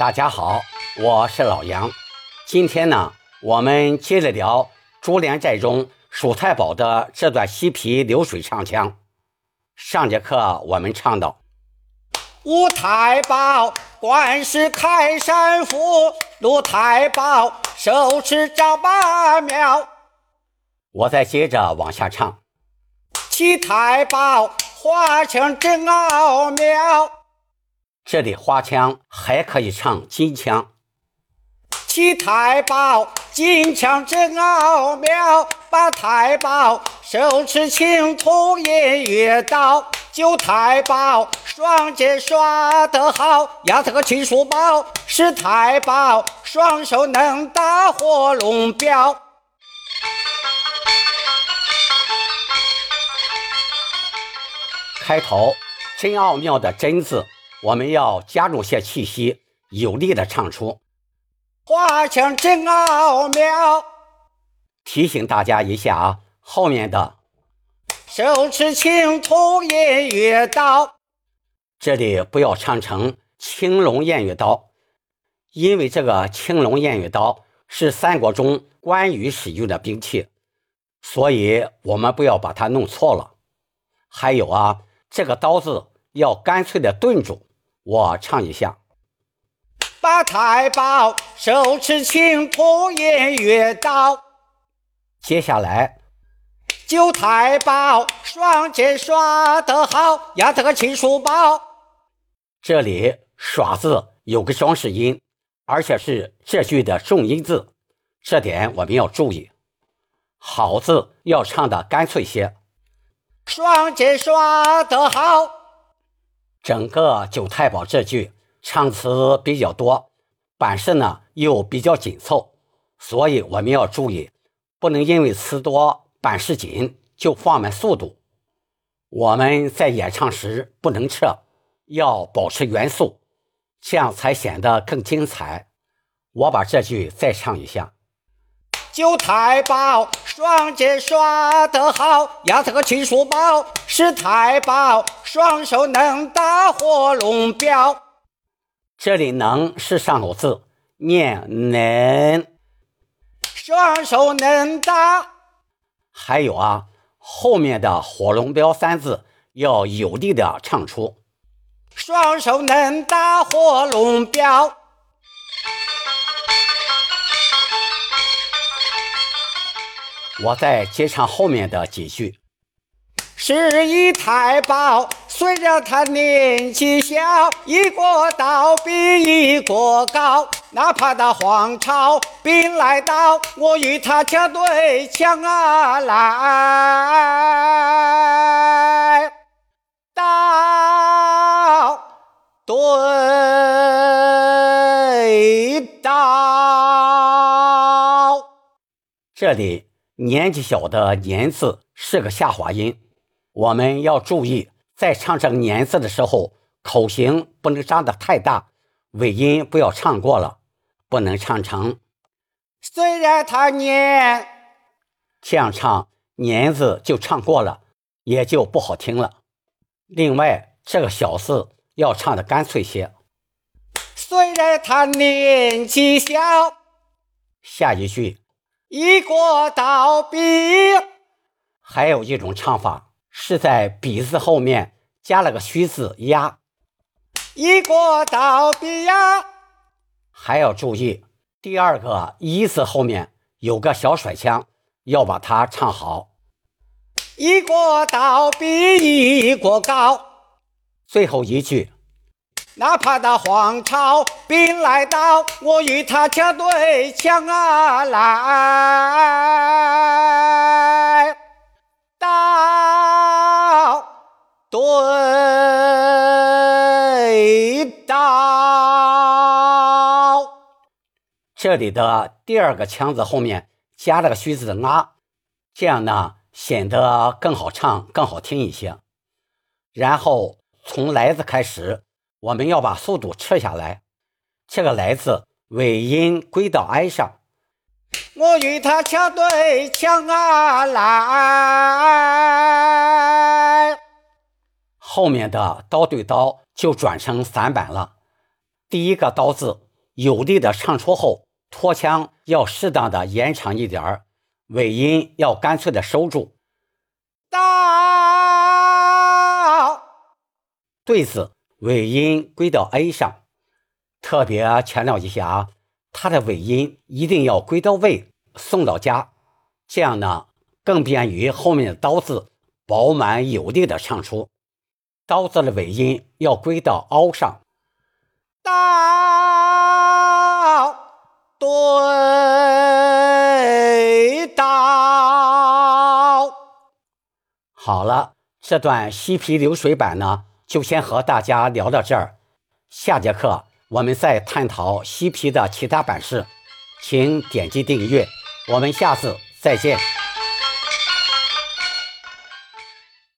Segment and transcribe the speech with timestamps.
[0.00, 0.62] 大家好，
[0.96, 1.90] 我是老杨。
[2.46, 3.12] 今天呢，
[3.42, 4.64] 我们接着聊
[5.02, 8.96] 《珠帘寨》中蜀太保的这段西皮流水唱腔。
[9.76, 11.42] 上节课我们唱到：
[12.44, 15.76] 吴太保官是开山府，
[16.38, 19.86] 陆太保手持招八庙。
[20.92, 22.38] 我再接着往下唱：
[23.28, 27.19] 七太保花腔真奥妙。
[28.10, 30.72] 这里花腔还可以唱金腔。
[31.86, 49.16] 七太保金腔真奥妙，八太保手持青铜偃月刀，九太保双剑耍得好，压这个秦叔宝，十太保双手能打火龙镖。
[55.00, 55.54] 开头
[55.96, 57.24] 真奥妙的“真”字。
[57.62, 60.80] 我们要加入些气息，有力的唱出。
[61.62, 63.84] 花腔真奥妙，
[64.82, 67.18] 提醒大家一下啊，后面的
[68.06, 70.96] 手持青铜偃月刀，
[71.78, 74.70] 这里不要唱成青龙偃月刀，
[75.52, 80.28] 因为这个青龙偃月刀是三国中关羽使用的兵器，
[81.02, 83.34] 所以我们不要把它弄错了。
[84.08, 87.46] 还有啊，这个刀字要干脆的顿住。
[87.90, 88.78] 我唱一下：
[90.00, 94.22] 八太保手持青铜偃月刀。
[95.20, 95.98] 接下来，
[96.86, 101.60] 九太保双剑耍得好，压这个秦叔宝。
[102.62, 105.20] 这里“耍”字有个装饰音，
[105.64, 107.72] 而且是这句的重音字，
[108.22, 109.50] 这点我们要注意。
[110.38, 112.54] 好字要唱的干脆些。
[113.46, 115.56] 双剑耍得好。
[116.62, 120.10] 整个九太保这句唱词比较多，
[120.58, 122.52] 板式呢又比较紧凑，
[122.98, 124.30] 所以我们要注意，
[124.78, 128.18] 不能因为词多板式紧就放慢速度。
[129.08, 131.38] 我们在演唱时不能撤，
[131.86, 133.20] 要保持原速，
[133.80, 135.68] 这样才显得更精彩。
[136.32, 137.94] 我把这句再唱一下。
[138.92, 140.10] 九太保
[140.40, 143.66] 双剑耍得好，压这个秦叔宝。
[143.86, 147.94] 是太保双手能打火龙镖。
[148.96, 150.62] 这里“能”是上口字，
[150.96, 152.46] 念“能”。
[153.54, 155.26] 双手能打。
[156.10, 156.84] 还有啊，
[157.18, 161.18] 后面的“火龙镖”三字要有力的唱出。
[161.94, 164.74] 双手能打火龙镖。
[170.42, 172.36] 我再接唱后面的几句。
[173.36, 177.16] 十一太保虽然他年纪小，
[177.64, 178.92] 一国倒比
[179.22, 180.48] 一国高。
[180.72, 186.20] 哪怕那皇朝兵来到，我与他枪对枪啊来，
[190.14, 190.22] 刀
[192.66, 192.76] 对
[196.02, 196.10] 刀。
[199.34, 199.89] 这里。
[200.22, 203.00] 年纪小的“年”字是个下滑音，
[203.52, 208.68] 我们要注意，在唱这个“年”字的时候，口型不能张得太大，
[209.12, 210.58] 尾音不要唱过了，
[211.08, 211.98] 不能唱成。
[212.82, 214.46] 虽然他年，
[215.40, 217.80] 这样唱“年”字就唱过了，
[218.24, 219.38] 也就不好听了。
[220.06, 223.14] 另外，这个小字要唱的干脆些。
[224.14, 226.34] 虽然他年纪小，
[227.62, 228.36] 下一句。
[228.92, 230.36] 一国道比，
[231.80, 236.58] 还有一种唱法是在“比”字后面加了个虚字压。
[237.54, 239.44] 一国道比呀，
[240.32, 241.22] 还要注意
[241.62, 244.66] 第二个“一”字后面有个小甩腔，
[245.04, 246.30] 要把它唱好。
[247.36, 248.96] 一个倒比
[249.38, 250.20] 一个高，
[251.06, 251.92] 最后一句。
[252.80, 258.26] 哪怕那黄巢兵来到，我与他枪对枪啊来，
[262.18, 262.26] 刀
[264.70, 264.80] 对
[268.06, 268.16] 刀。
[271.54, 275.10] 这里的第二个腔子后面加了个虚字的啊，
[275.74, 278.96] 这样呢显得更好唱、更好听一些。
[279.92, 280.56] 然后
[280.86, 282.04] 从来字开始。
[282.40, 284.00] 我们要把速度撤下来，
[284.66, 287.40] 这个“来”字尾音归到哀上。
[288.34, 291.00] 我与他枪对枪啊来，
[294.96, 298.14] 后面的刀对刀就转成散板了。
[298.88, 304.24] 第一个“刀”字有力的唱出后，拖腔要适当的延长一点儿，
[304.68, 306.56] 尾音要干脆的收住。
[307.50, 307.60] 刀
[311.04, 313.44] 对子尾音归到 A 上，
[314.20, 315.68] 特别强调一下啊，
[316.12, 319.30] 它的尾音一定要归到位，送到家，
[319.88, 320.48] 这样呢
[320.84, 322.52] 更便于后面的刀字
[322.86, 324.50] 饱满有力的唱出。
[325.26, 327.60] 刀字的尾音要归到凹上。
[328.62, 328.72] 刀
[331.58, 331.66] 对
[334.48, 334.66] 刀，
[337.72, 342.36] 好了，这段西皮流水版呢，就先和大家聊到这儿。
[342.88, 346.46] 下节课我们再探讨西皮的其他版式，
[347.02, 348.24] 请点击订阅。
[348.68, 349.98] 我们下次再见。